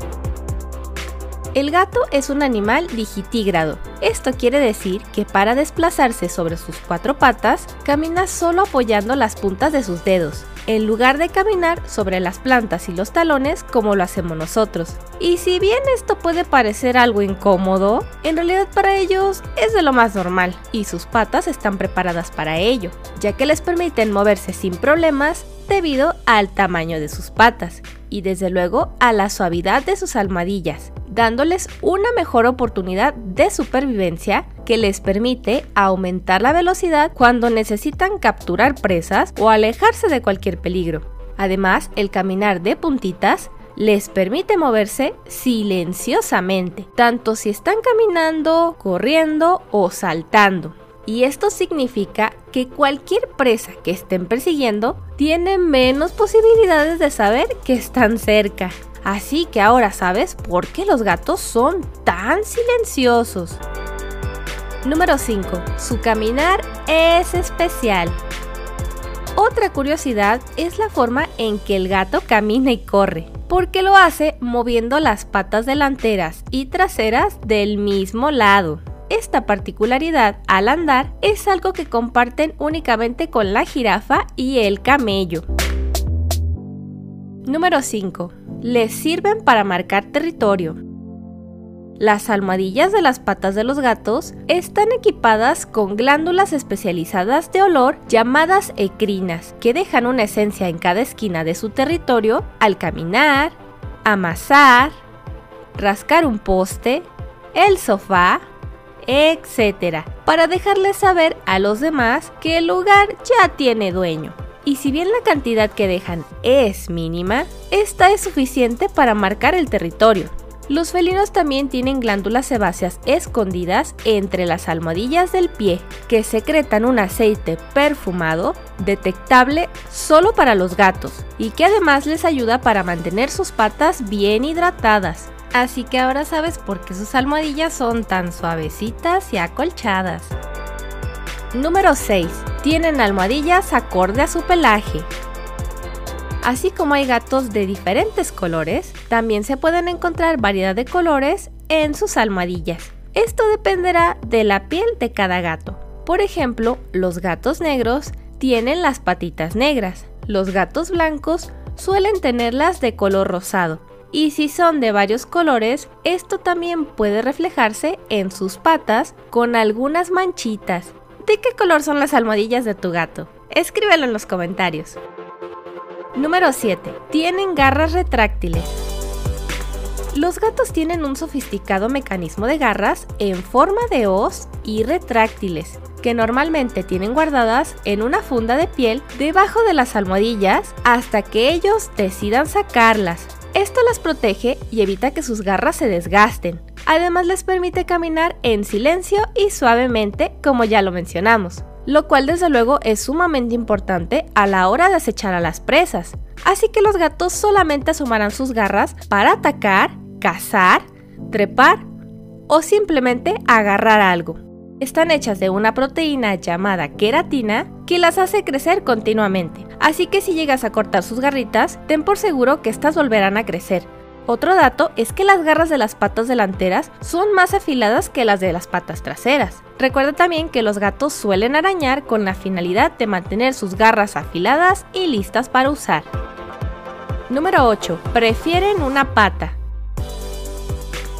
[1.57, 3.79] El gato es un animal digitígrado.
[3.99, 9.73] Esto quiere decir que para desplazarse sobre sus cuatro patas, camina solo apoyando las puntas
[9.73, 14.03] de sus dedos, en lugar de caminar sobre las plantas y los talones como lo
[14.03, 14.97] hacemos nosotros.
[15.19, 19.93] Y si bien esto puede parecer algo incómodo, en realidad para ellos es de lo
[19.93, 24.75] más normal y sus patas están preparadas para ello, ya que les permiten moverse sin
[24.77, 30.15] problemas debido al tamaño de sus patas y desde luego a la suavidad de sus
[30.15, 38.19] almohadillas, dándoles una mejor oportunidad de supervivencia que les permite aumentar la velocidad cuando necesitan
[38.19, 41.01] capturar presas o alejarse de cualquier peligro.
[41.37, 49.91] Además, el caminar de puntitas les permite moverse silenciosamente, tanto si están caminando, corriendo o
[49.91, 50.73] saltando.
[51.07, 57.73] Y esto significa que cualquier presa que estén persiguiendo tiene menos posibilidades de saber que
[57.73, 58.69] están cerca.
[59.03, 63.57] Así que ahora sabes por qué los gatos son tan silenciosos.
[64.85, 65.49] Número 5.
[65.79, 68.11] Su caminar es especial.
[69.37, 74.35] Otra curiosidad es la forma en que el gato camina y corre, porque lo hace
[74.41, 78.81] moviendo las patas delanteras y traseras del mismo lado.
[79.09, 85.43] Esta particularidad al andar es algo que comparten únicamente con la jirafa y el camello.
[87.45, 88.33] Número 5.
[88.61, 90.75] Les sirven para marcar territorio.
[91.97, 97.97] Las almohadillas de las patas de los gatos están equipadas con glándulas especializadas de olor
[98.09, 103.53] llamadas ecrinas, que dejan una esencia en cada esquina de su territorio al caminar,
[104.03, 104.91] amasar,
[105.75, 107.01] rascar un poste,
[107.55, 108.41] el sofá,
[109.07, 114.33] etc., para dejarles saber a los demás que el lugar ya tiene dueño.
[114.65, 119.69] Y si bien la cantidad que dejan es mínima, esta es suficiente para marcar el
[119.69, 120.29] territorio.
[120.69, 126.99] Los felinos también tienen glándulas sebáceas escondidas entre las almohadillas del pie, que secretan un
[126.99, 133.53] aceite perfumado detectable solo para los gatos y que además les ayuda para mantener sus
[133.53, 135.29] patas bien hidratadas.
[135.53, 140.23] Así que ahora sabes por qué sus almohadillas son tan suavecitas y acolchadas.
[141.53, 142.27] Número 6.
[142.61, 145.01] Tienen almohadillas acorde a su pelaje.
[146.43, 151.95] Así como hay gatos de diferentes colores, también se pueden encontrar variedad de colores en
[151.95, 152.91] sus almohadillas.
[153.13, 155.79] Esto dependerá de la piel de cada gato.
[156.05, 162.95] Por ejemplo, los gatos negros tienen las patitas negras, los gatos blancos suelen tenerlas de
[162.95, 169.15] color rosado y si son de varios colores, esto también puede reflejarse en sus patas
[169.29, 170.93] con algunas manchitas.
[171.25, 173.27] ¿De qué color son las almohadillas de tu gato?
[173.49, 174.97] Escríbelo en los comentarios.
[176.15, 176.93] Número 7.
[177.11, 178.63] Tienen garras retráctiles.
[180.15, 186.15] Los gatos tienen un sofisticado mecanismo de garras en forma de hoz y retráctiles, que
[186.15, 191.91] normalmente tienen guardadas en una funda de piel debajo de las almohadillas hasta que ellos
[191.97, 193.36] decidan sacarlas.
[193.67, 196.61] Esto las protege y evita que sus garras se desgasten.
[196.85, 202.47] Además les permite caminar en silencio y suavemente, como ya lo mencionamos, lo cual desde
[202.47, 206.13] luego es sumamente importante a la hora de acechar a las presas.
[206.45, 210.83] Así que los gatos solamente asomarán sus garras para atacar, cazar,
[211.29, 211.85] trepar
[212.47, 214.46] o simplemente agarrar algo.
[214.79, 219.65] Están hechas de una proteína llamada queratina que las hace crecer continuamente.
[219.79, 223.45] Así que si llegas a cortar sus garritas, ten por seguro que estas volverán a
[223.45, 223.83] crecer.
[224.27, 228.39] Otro dato es que las garras de las patas delanteras son más afiladas que las
[228.39, 229.63] de las patas traseras.
[229.79, 234.85] Recuerda también que los gatos suelen arañar con la finalidad de mantener sus garras afiladas
[234.93, 236.03] y listas para usar.
[237.31, 237.99] Número 8.
[238.13, 239.53] Prefieren una pata.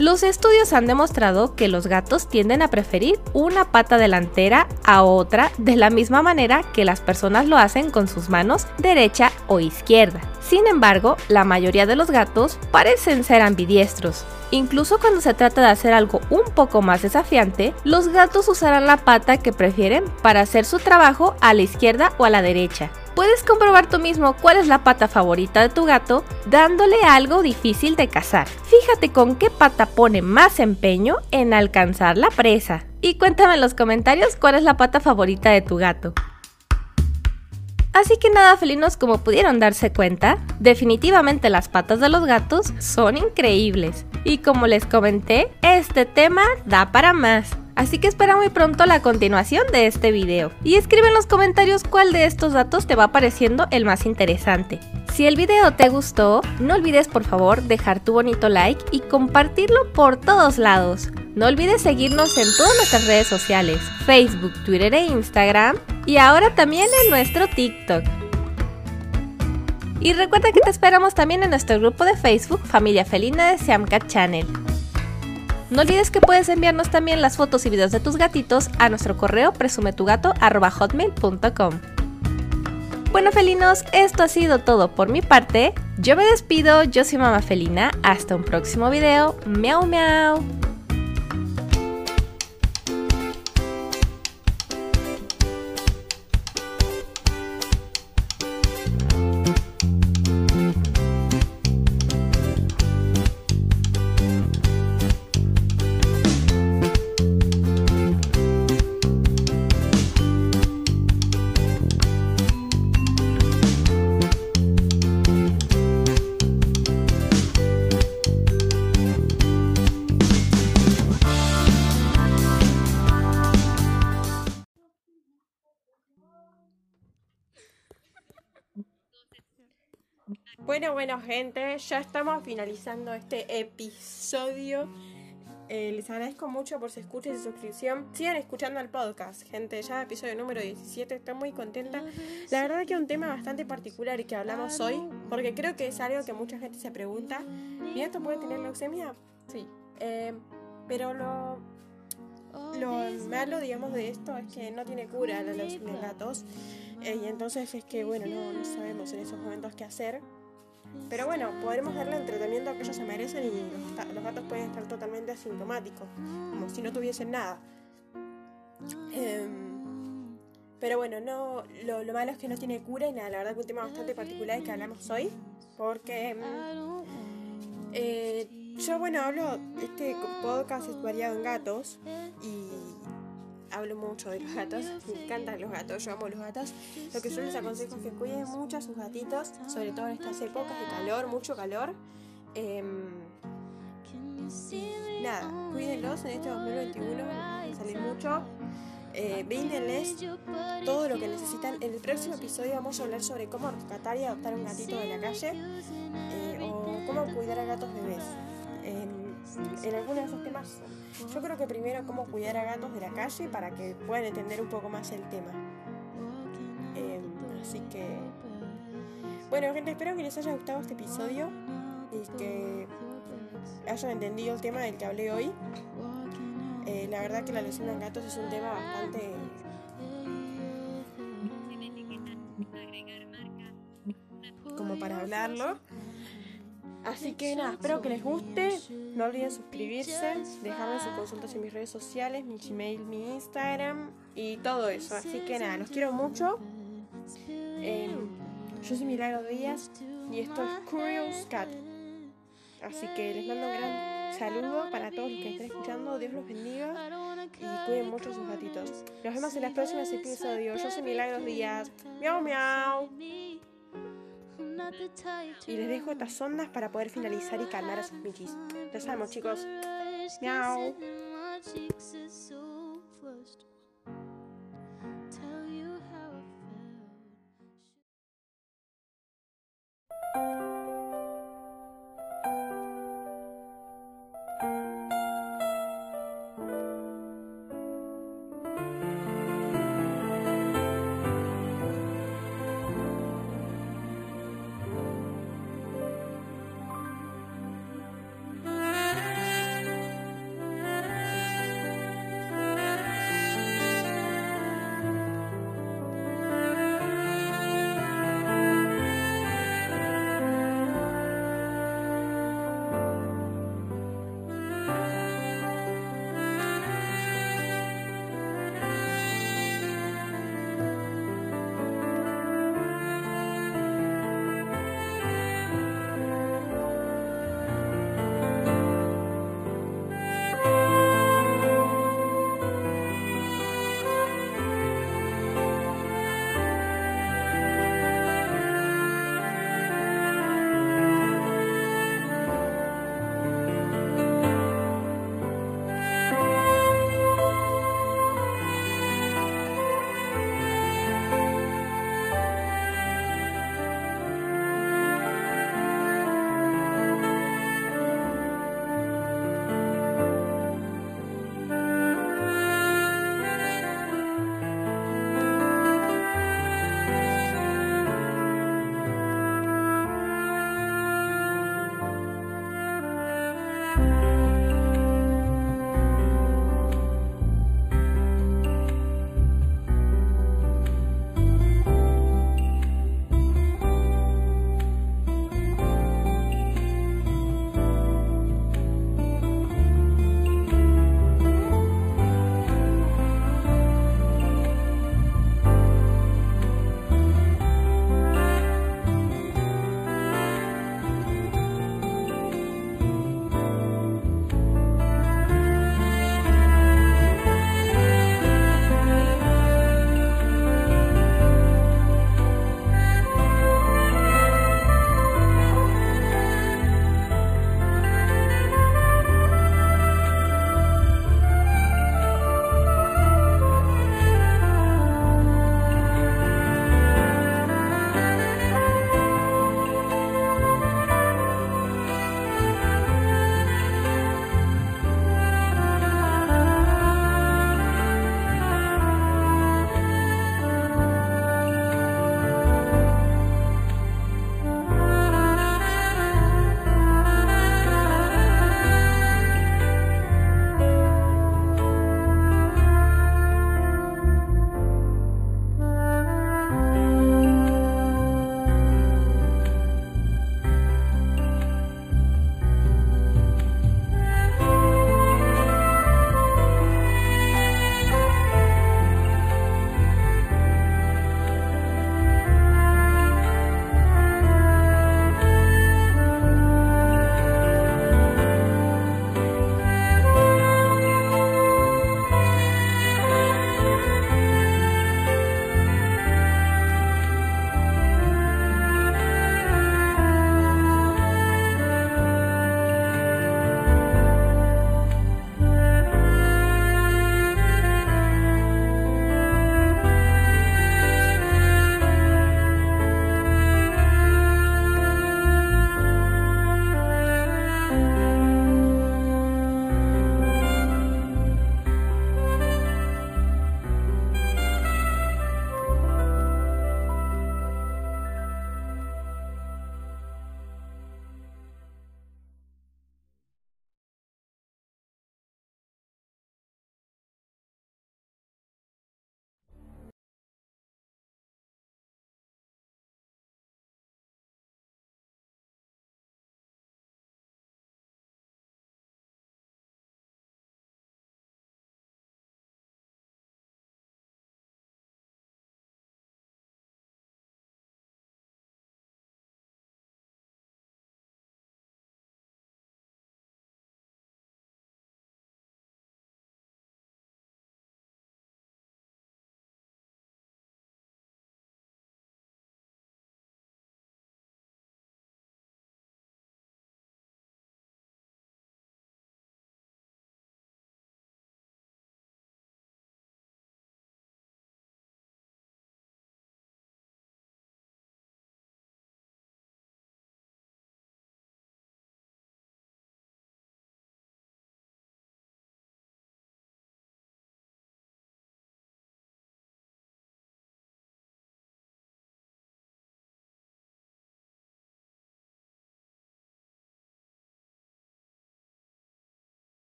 [0.00, 5.52] Los estudios han demostrado que los gatos tienden a preferir una pata delantera a otra
[5.58, 10.22] de la misma manera que las personas lo hacen con sus manos derecha o izquierda.
[10.40, 14.24] Sin embargo, la mayoría de los gatos parecen ser ambidiestros.
[14.50, 18.96] Incluso cuando se trata de hacer algo un poco más desafiante, los gatos usarán la
[18.96, 22.90] pata que prefieren para hacer su trabajo a la izquierda o a la derecha.
[23.20, 27.94] Puedes comprobar tú mismo cuál es la pata favorita de tu gato dándole algo difícil
[27.94, 28.48] de cazar.
[28.48, 32.86] Fíjate con qué pata pone más empeño en alcanzar la presa.
[33.02, 36.14] Y cuéntame en los comentarios cuál es la pata favorita de tu gato.
[37.92, 43.18] Así que nada, felinos, como pudieron darse cuenta, definitivamente las patas de los gatos son
[43.18, 44.06] increíbles.
[44.24, 47.50] Y como les comenté, este tema da para más.
[47.80, 50.52] Así que espera muy pronto la continuación de este video.
[50.62, 54.78] Y escribe en los comentarios cuál de estos datos te va pareciendo el más interesante.
[55.14, 59.90] Si el video te gustó, no olvides por favor dejar tu bonito like y compartirlo
[59.94, 61.08] por todos lados.
[61.34, 66.88] No olvides seguirnos en todas nuestras redes sociales, Facebook, Twitter e Instagram y ahora también
[67.04, 68.04] en nuestro TikTok.
[70.00, 74.06] Y recuerda que te esperamos también en nuestro grupo de Facebook Familia Felina de Siamcat
[74.06, 74.46] Channel.
[75.70, 79.16] No olvides que puedes enviarnos también las fotos y videos de tus gatitos a nuestro
[79.16, 81.80] correo presumetugato.hotmail.com.
[83.12, 85.74] Bueno felinos, esto ha sido todo por mi parte.
[85.98, 87.90] Yo me despido, yo soy Mamá Felina.
[88.02, 89.36] Hasta un próximo video.
[89.46, 90.59] Miau miau.
[131.00, 134.86] Bueno, gente, ya estamos finalizando este episodio.
[135.70, 138.06] Eh, les agradezco mucho por su escucha y su suscripción.
[138.12, 139.80] Sigan escuchando el podcast, gente.
[139.80, 142.02] Ya episodio número 17, estoy muy contenta.
[142.50, 145.86] La verdad que es un tema bastante particular y que hablamos hoy, porque creo que
[145.86, 147.42] es algo que mucha gente se pregunta.
[147.94, 149.14] ¿Y esto puede tener leucemia?
[149.50, 149.66] Sí.
[150.00, 150.34] Eh,
[150.86, 151.60] pero lo,
[152.78, 152.92] lo
[153.26, 156.44] malo, digamos, de esto es que no tiene cura la leucemia en gatos.
[157.00, 160.20] Eh, y entonces es que, bueno, no, no sabemos en esos momentos qué hacer.
[161.08, 164.86] Pero bueno, podremos darle el tratamiento que ellos se merecen y los, gatos pueden estar
[164.86, 167.58] totalmente asintomáticos, como si no tuviesen nada.
[169.12, 170.38] Em,
[170.78, 173.54] pero bueno, no, lo, lo, malo es que no tiene cura y nada, la verdad
[173.54, 175.30] que un tema bastante particular que hablamos hoy,
[175.76, 176.36] porque
[177.92, 181.98] eh, yo bueno hablo, este podcast es variado en gatos
[182.42, 182.68] y
[183.72, 186.72] hablo mucho de los gatos, me encantan los gatos, yo amo los gatos.
[187.12, 190.12] Lo que yo les aconsejo es que cuiden mucho a sus gatitos, sobre todo en
[190.12, 191.94] estas épocas de calor, mucho calor.
[192.54, 192.82] Eh,
[195.22, 197.24] nada, cuídenlos en este 2021,
[197.76, 198.42] salen mucho.
[199.12, 199.44] Eh,
[200.84, 201.82] todo lo que necesitan.
[201.82, 205.08] En el próximo episodio vamos a hablar sobre cómo rescatar y adoptar un gatito de
[205.08, 208.22] la calle eh, o cómo cuidar a gatos bebés.
[209.82, 210.80] En algunos de esos temas
[211.32, 214.60] yo creo que primero cómo cuidar a gatos de la calle para que puedan entender
[214.60, 215.50] un poco más el tema.
[216.96, 217.20] Eh,
[217.60, 218.18] así que...
[219.50, 221.50] Bueno, gente, espero que les haya gustado este episodio
[222.12, 222.86] y que
[223.88, 225.50] hayan entendido el tema del que hablé hoy.
[226.86, 229.34] Eh, la verdad que la lesión en gatos es un tema bastante...
[234.76, 235.78] como para hablarlo.
[237.04, 238.78] Así que nada, espero que les guste.
[239.14, 244.58] No olviden suscribirse, dejarme sus consultas en mis redes sociales, mi Gmail, mi Instagram y
[244.58, 245.14] todo eso.
[245.16, 246.58] Así que nada, los quiero mucho.
[247.38, 248.10] Eh,
[248.82, 249.90] yo soy Milagro Díaz
[250.30, 251.68] y esto es Curious Cat.
[252.82, 256.18] Así que les mando un gran saludo para todos los que estén escuchando.
[256.18, 256.94] Dios los bendiga
[257.58, 259.04] y cuiden mucho a sus gatitos.
[259.24, 260.82] Nos vemos en los próximos episodios.
[260.82, 261.90] Yo soy Milagros Díaz.
[262.20, 263.08] Miau, miau.
[265.66, 268.56] Y les dejo estas ondas para poder finalizar y calmar a sus michis.
[268.92, 269.66] Ya sabemos, chicos.
[270.40, 270.96] Miau.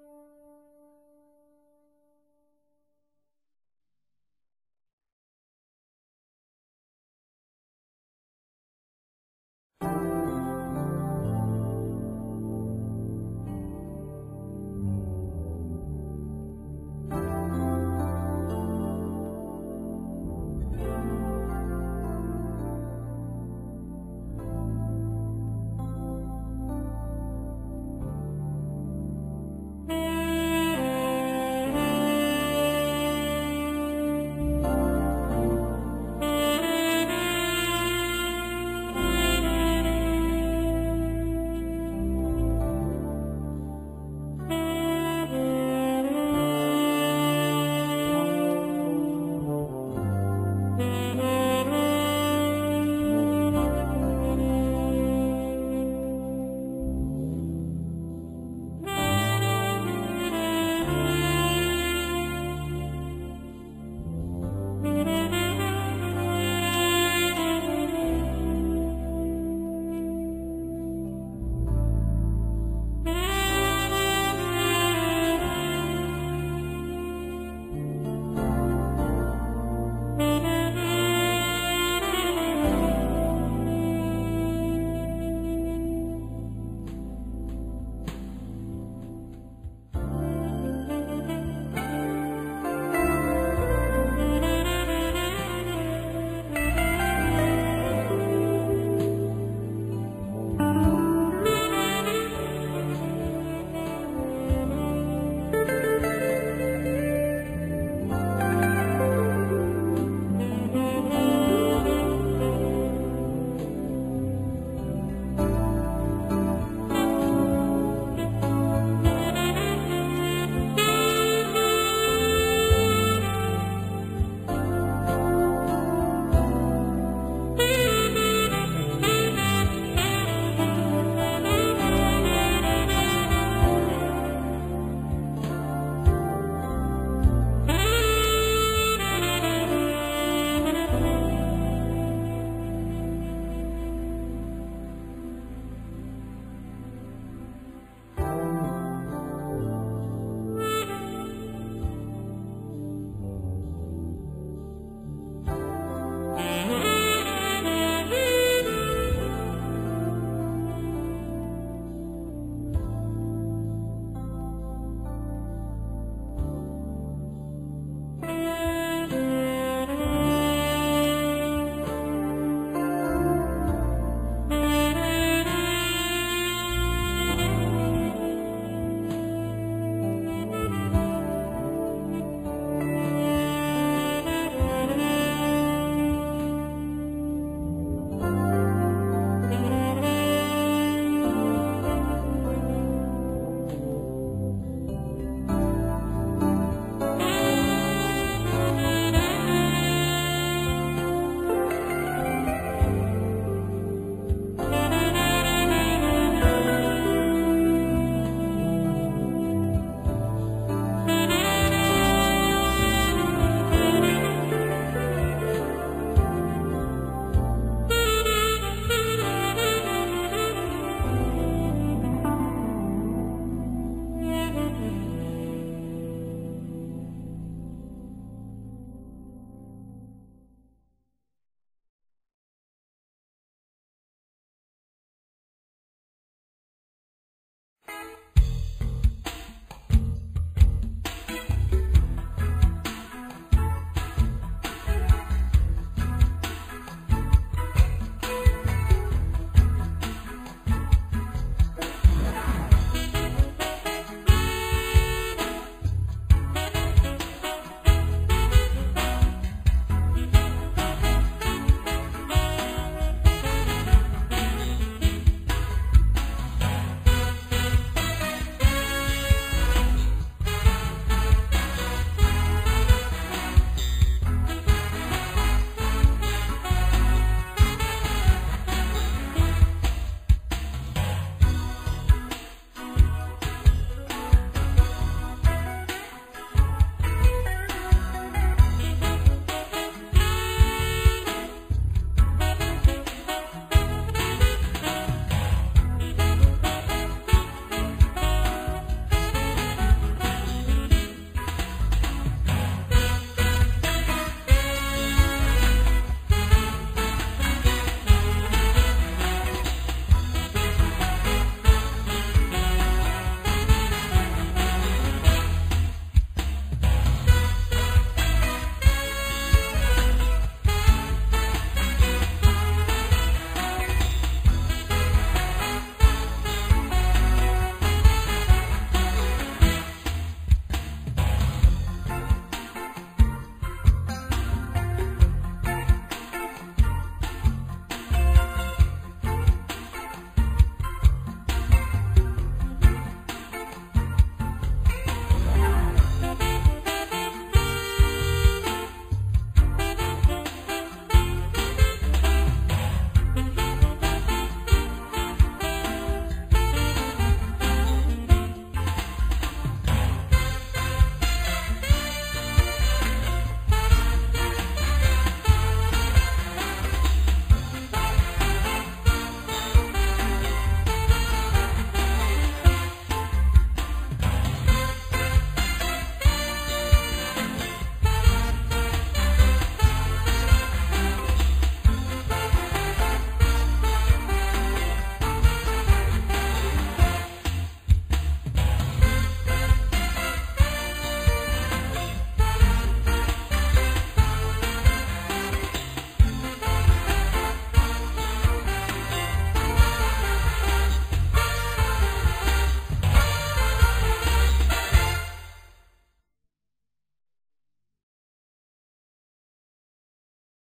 [0.00, 0.77] Thank you.